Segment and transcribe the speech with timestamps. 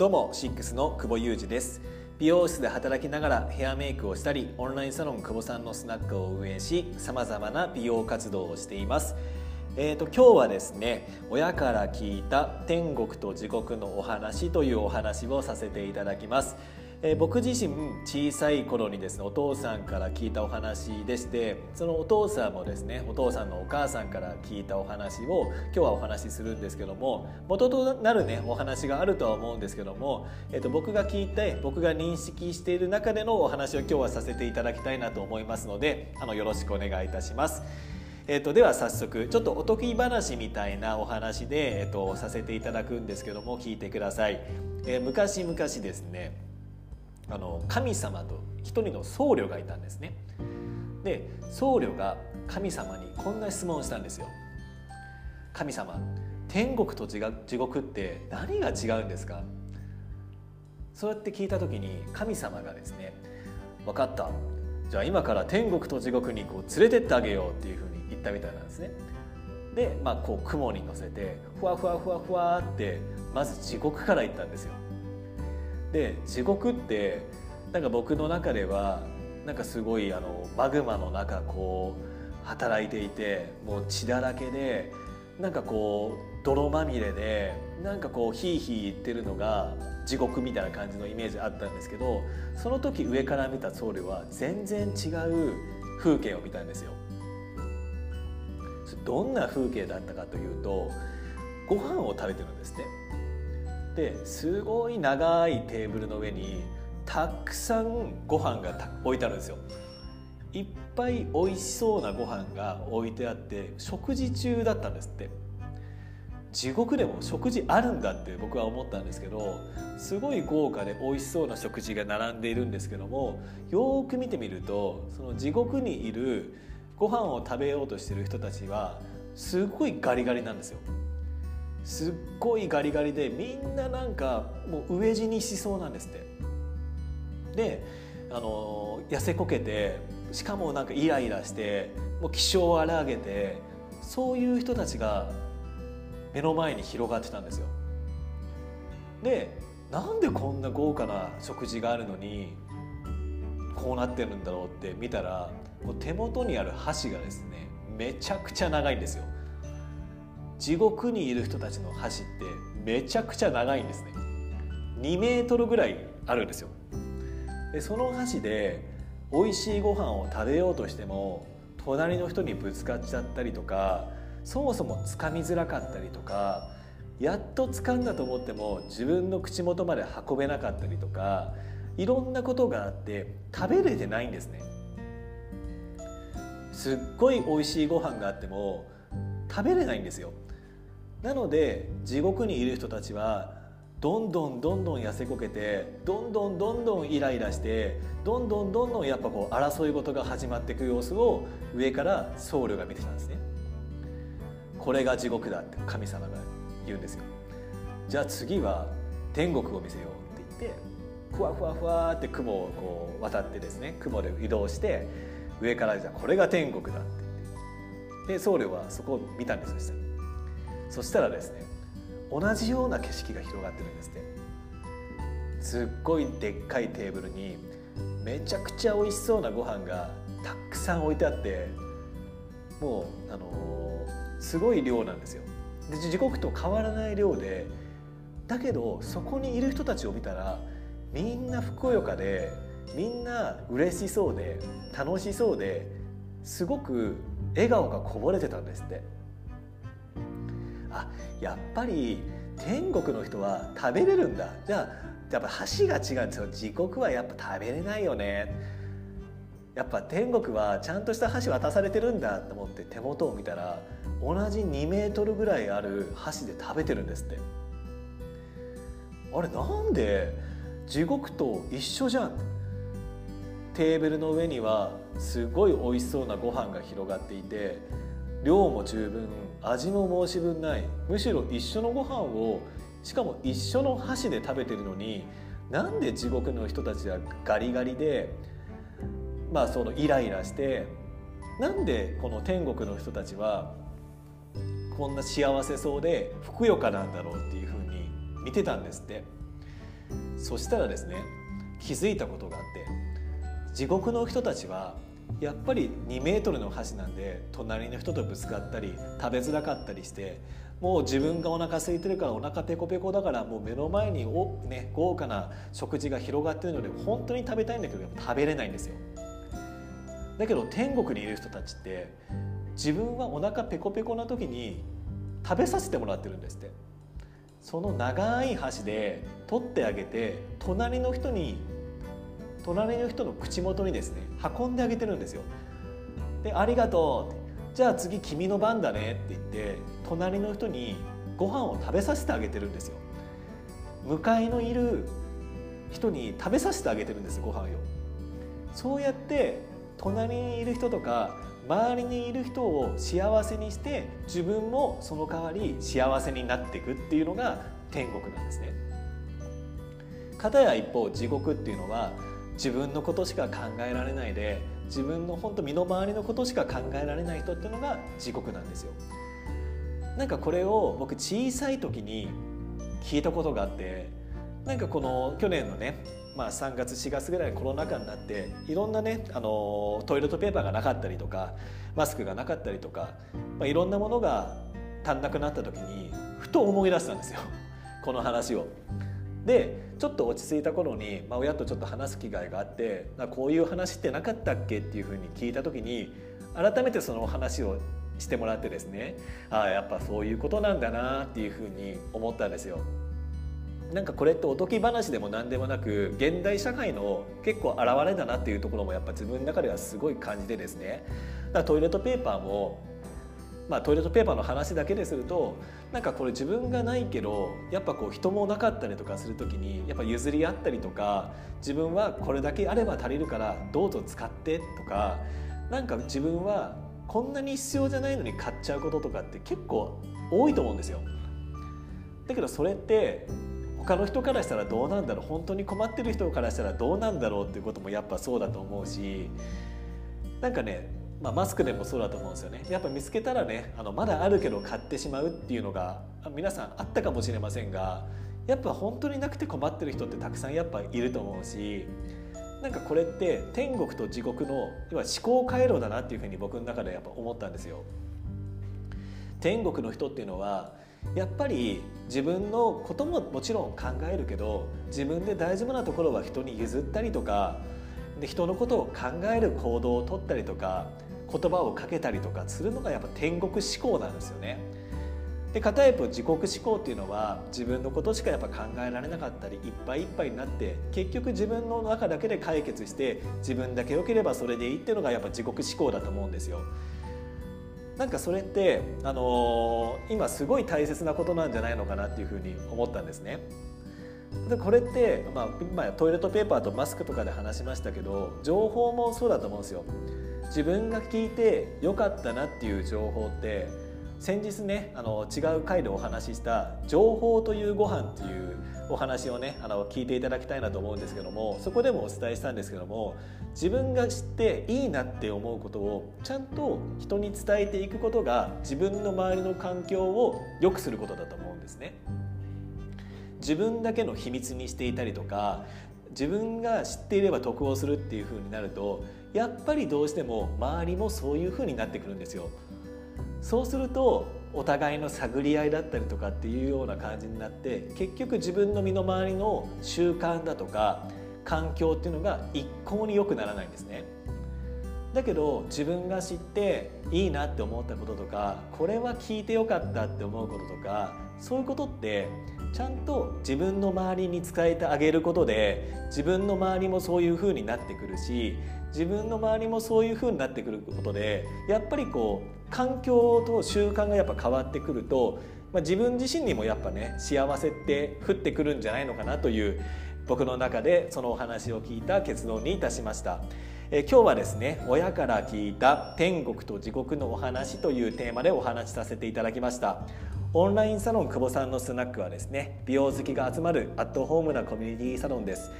[0.00, 1.82] どうもシックスの久保裕二です。
[2.18, 9.14] 美容室で働きながらヘアメイクをしたりオンラインサロン久保さんのスナックを運営しさまざまな美容活動をしています。
[9.76, 16.56] えーと、今日はですね親から聞いた天国と地獄のお話というお話をさせていただきます。
[17.02, 17.74] えー、僕自身
[18.04, 37.62] 小さい頃にですねお父さんから聞いたお話でしてそのお父さんもですねお父さんのお母さんから聞いたお話を今日はお話しするんですけども元となるねお話があるとは思うんですけども、えーと、僕が聞いて僕が認識している中でのお話を今日はさせていただきたいなと思いますのであのよろしくお願いいたします。
[38.26, 44.40] えーと、では早速ちょっとおとぎ話みたいなお話で、えーと、させていただくんですけども聞いてください。
[44.86, 46.49] えー、昔々ですね
[47.30, 50.16] あの神様と一人の僧侶がいたんですね。
[51.04, 52.16] で僧侶が
[52.46, 54.26] 神様にこんな質問をしたんですよ。
[55.52, 56.00] 神様
[56.48, 59.42] 天国と地獄って何が違うんですか？
[60.92, 63.14] そうやって聞いた時に神様がですね
[63.86, 64.30] 分かった。
[64.90, 68.90] じゃあ今から天国と地獄にこう連れてってあげようっていうふうに言ったみたいなんですね。
[69.74, 73.00] で、まあ、こう雲に乗せてふわふわふわふわって
[73.32, 74.72] まず地獄から行ったんですよ。
[75.92, 77.26] で地獄って
[77.72, 79.02] なんか僕の中では
[79.44, 81.96] なんかすごいあのマグマの中こ
[82.44, 84.92] う働いていてもう血だらけで
[85.38, 89.74] なんかこう泥まみれでなんかこうヒーヒー言ってるのが
[90.06, 92.22] 地獄みたいな感じのイメージあったんですけど
[92.56, 95.54] その時上から見た僧侶は全然違う
[96.00, 96.92] 風景を見たんですよ。
[99.04, 100.90] どんな風景だったかというと
[101.68, 102.84] ご飯を食べてるんですね。
[104.00, 106.62] ですごい長いテーブルの上に
[107.04, 109.58] たくさんご飯が置いてあるんですよ。
[110.52, 115.28] いっぱい美味しそうなご飯が置いてあって食事中だったんですって。
[116.52, 119.60] 地獄でも食事あるんだって僕は思ったんですけど
[119.98, 123.40] すごい豪華で美味しそうな食事が並んでいるんですけども
[123.70, 126.52] よく見てみるとその地獄にいる
[126.96, 128.98] ご飯を食べようとしてる人たちは
[129.36, 130.80] すごいガリガリなんですよ。
[131.84, 136.30] すっごいガリガリでみんななんかもう飢え死にしそうなんですって。
[137.56, 137.84] で
[138.30, 139.98] あの痩せこけて
[140.30, 141.90] しかもなんかイライラして
[142.20, 143.58] もう気性を荒げて
[144.02, 145.30] そういう人たちが
[146.32, 147.66] 目の前に広がってたんですよ。
[149.22, 149.58] で
[149.90, 152.56] なんでこんな豪華な食事があるのに
[153.74, 155.50] こうなってるんだろうって見たら
[155.84, 157.68] もう手元にある箸がですね
[157.98, 159.24] めちゃくちゃ長いんですよ。
[160.60, 162.30] 地獄にいる人たちの箸って
[162.84, 164.12] めちゃくちゃ長いんですね。
[165.00, 165.96] 2メートルぐらい
[166.26, 166.68] あるんですよ。
[167.72, 168.84] でその箸で
[169.32, 171.46] 美味しいご飯を食べようとしても
[171.78, 174.10] 隣の人にぶつかっちゃったりとか
[174.44, 176.68] そもそもつかみづらかったりとか
[177.18, 181.54] やっと掴んだと思っても自分の口元まで運べなかったりとか
[181.96, 184.60] いろんなことがあって食べれてないんですね。
[186.72, 188.84] すっごい美味しいご飯があっても
[189.50, 190.32] 食べれないんですよ。
[191.22, 193.52] なので地獄にいる人たちは
[194.00, 203.36] どんどんどんどん痩せこけてどんどんどんどんイライラしてどんどんどんどんやっぱこう争い事が始まっていく様子を上から僧侶が見てたんですね。
[204.78, 206.38] これが地獄だって神様が
[206.86, 207.24] 言うんですよ。
[208.08, 208.86] じゃあ次は
[209.34, 210.80] 天国を見せようって言って
[211.36, 215.06] ふわふわふわって雲をこう渡ってですね雲で移動して
[215.60, 217.10] 上からじゃあこれが天国だって
[218.22, 218.32] 言って。
[218.32, 220.09] で僧侶はそこを見たんですよ
[220.90, 221.64] そしたらですね
[222.30, 224.20] 同じような景色が広がってるんですって
[225.60, 227.56] すっごいでっかいテーブルに
[228.24, 230.10] めちゃくちゃ美味しそうなご飯が
[230.44, 231.68] たくさん置いてあって
[232.80, 235.42] もうあのー、すごい量なんですよ
[235.90, 237.66] で時刻と変わらない量で
[238.46, 240.60] だけどそこにいる人たちを見たら
[241.12, 242.52] みんなふくよかで
[242.94, 244.58] みんな嬉しそうで
[244.96, 245.86] 楽しそうで
[246.42, 247.16] すごく
[247.54, 249.19] 笑顔がこぼれてたんですって。
[250.90, 251.08] あ
[251.40, 252.22] やっぱり
[252.56, 254.48] 天国の人は食べれるんだ。
[254.66, 256.48] じゃあやっぱ箸が違うんですよ。
[256.48, 258.54] 地獄はやっぱ食べれないよね。
[259.74, 263.80] やっぱ天国はちゃんとした箸渡されてるんだと思って手元を見たら
[264.20, 267.38] 同じ2メートルぐらいある箸で食べてるんですって。
[269.32, 270.36] あれなんで
[270.86, 272.32] 地獄と一緒じゃん。
[273.74, 277.78] テーブルの上にはすごい美味しそうなご飯が広がっていて
[278.42, 279.28] 量も十分
[279.62, 280.84] 味も申し分ない。
[281.08, 282.60] むしろ一緒のご飯を
[283.02, 285.24] しかも一緒の箸で食べてるのに
[285.70, 288.30] なんで地獄の人たちはガリガリで
[289.52, 290.86] まあそのイライラして
[291.60, 293.74] なんでこの天国の人たちは
[294.96, 298.08] こんな幸せそうでふくよかなんだろうっていうふうに
[298.44, 299.24] 見てたんですって。
[300.36, 301.16] そしたらですね
[301.78, 304.96] 気づいたことがあって地獄の人たちは
[305.40, 310.40] やっぱり2メートルの箸なんで隣の人とぶつかったり食べづらかったりして
[310.80, 318.94] もう自分がお腹空いてるからお腹ペコペコだからもう目の前にお、ね、豪華な食事が広がってるので本当に食べたいんだけど食べれないんですよ。
[320.38, 322.14] だけど天国にいる人たちって
[322.72, 324.82] 自分はお腹ペコペコな時に
[325.46, 326.90] 食べさせてもらってるんですって。
[327.60, 331.58] その長い箸で取ってあげて隣の人に
[332.64, 334.22] 隣の人の口元にですね
[334.58, 335.42] 運んであげてるんですよ。
[336.42, 337.34] で「ありがとう」
[337.74, 339.78] じゃあ次君の番だね」って言って
[340.08, 340.96] 隣の人に
[341.36, 342.96] ご飯を食べさせてあげてるんですよ。
[344.06, 345.06] 向かいのいる
[345.90, 347.66] 人に食べさせてあげてるんですご飯を。
[348.72, 349.60] そうやって
[349.96, 351.36] 隣にいる人とか
[351.68, 357.60] 周りにいる人を幸せにして自分もその代わり幸せになっていくっていうのが
[357.90, 358.72] 天国なんですね。
[360.38, 362.12] かたや一方地獄っていうのは
[362.54, 368.92] 自分のことしか考えられないで自分の本当身の回りのことしか考えられない人っていうのが地獄なんですよ。
[370.18, 372.28] なんかこれを僕小さい時に
[373.02, 374.10] 聞いたことがあって
[374.66, 376.02] なんかこの去年のね、
[376.36, 381.54] まあ、3月4月ぐらいコロナ禍になっていろんなねあのトイレットペーパーがなかったりとか
[381.96, 383.10] マスクがなかったりとか、
[383.58, 384.56] まあ、いろんなものが
[385.04, 387.40] 足んなくなった時にふと思い出したんですよ
[388.04, 388.66] この話を。
[389.44, 396.12] でちょっと落ち着いた頃に、まあ、親とちょっと話す機会があってこういう話ってなかったっけっていうふうに聞いた時に
[396.54, 397.78] 改めてその話を
[398.18, 399.16] してもらってですね
[399.50, 402.80] ああやっぱそういうことなんだなっていうふうに思ったんですよ。
[403.92, 411.02] なんかこれっておとぎ話でも何でもなく現代社会の結構現れだなっていうところもやっぱ自分の中ではすごい感じてですね
[411.48, 412.84] だからトイレットペーパーも
[413.70, 415.56] まあ、トイレットペーパーの話だけですると
[415.92, 425.20] なんかこれ自分がないけどやっぱこう人もなかったりとかする時にやっぱ譲り合ったりとか自分はこれだけあれば足りるからどうぞ使ってとか
[425.70, 426.76] なんか自分は
[427.06, 430.00] こんなに必要じゃないのに買っちゃうこととかって結構
[430.32, 431.00] 多いと思うんですよ。
[432.26, 433.28] だけどそれって
[433.78, 439.30] 他の人からしたらどうなんだろう本当に困ってる人からしたらどうなんだろうっていうこともやっぱそうだと思うし
[440.40, 446.00] なんかねまあ、マスクでもそうだと思うんですよねやっぱ見つけたらねあのまだあるけど買ってしまうっていうのが
[446.34, 448.06] 皆さんあったかもしれませんが
[448.46, 451.86] やっぱ本当になくて困ってる人ってたくさんやっぱいると思うし
[452.62, 457.84] なんかこれって天国と地獄の要は思考回路だなっていうふうに僕の中でやっぱ思ったんですよ。
[459.40, 460.74] 天国の人っていうのは
[461.14, 467.58] やっぱり自分のことももちろん考えるけど自分で大丈夫なところは人に譲ったりとか
[468.20, 470.88] で人のことを考える行動をとったりとか
[471.30, 474.58] 言葉をかけたりとかするのがやっぱ天国思考なんですよね。
[475.52, 486.60] で片一方自国思考っていうのは自分のことしかやっぱ考えられなかったりいっぱいいっぱいになって結局自分の中だけで解決して自分だけ良ければそれでいいっていうのがやっぱ自国思考だと思うんですよ。
[487.98, 493.40] なんかそれって、あのー、今すごい大切なことなんじゃないのかなっていうふうに思ったんですね。
[494.48, 499.84] でこれって、まあ、今トイレットペーパーとマスクとかで話しましたけど情報もそうだと思うんですよ。
[500.50, 503.68] 自分が聞いてよかったなっていう情報って
[504.18, 508.56] 先日ねあの違う回でお話しした「情報というご飯っていう
[508.90, 513.14] お話をねあの聞いていただきたいなと思うんですけどもそこでもお伝えしたんですけども
[513.52, 521.94] 自分が知っていいなって思うことをちゃんと人に伝えていくことが自分の周りの環境を良くすることだと思うんですね。
[523.40, 525.64] 自分だけの秘密にしていたりとか
[526.10, 532.50] 自分が知っていれば得をするっていう風になるとやっぱりどうしても周りもそういう風になってくるんですよ。
[533.40, 541.06] そうするとお互いの探り合いだったりとかっていうような感じになって結局自分の身の回りの習慣だとか
[541.44, 544.04] 環境っていうのが一向に良くならないんですね。
[545.14, 552.28] だけど自分が知っていいなって思ったこととかこれは聞いてよかったって思うこととかそういうことって
[552.72, 558.56] ちゃんと自分の周りに伝えてあげることで自分の周りもそういう風になってくるし
[558.92, 565.40] 自分の周りもそういう風になってくることでやっぱりこう環境と習慣がやっぱ変わってくると、
[565.72, 569.80] まあ、自分自身にもやっぱね幸せって降ってくるんじゃないのかなという
[570.26, 573.40] 僕の中でそのお話を聞いた結論にいたしました。
[573.92, 580.06] え今日はですね親から聞いた天国と地獄のお話というテーマでお話しさせていただきました。
[580.54, 585.72] オンラインサロン久保さんのスナックはですね美容好きが集まるアットホームなコミュニティサロンです、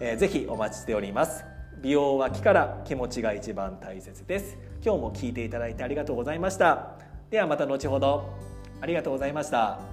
[0.00, 1.44] えー、ぜひお待ちしております。
[1.82, 4.56] 美容は気から気持ちが一番大切です。
[4.82, 6.96] 今日も聞いていただいてありがとうございました。
[7.28, 8.30] ではまた後ほど。
[8.80, 9.91] ありがとうございました。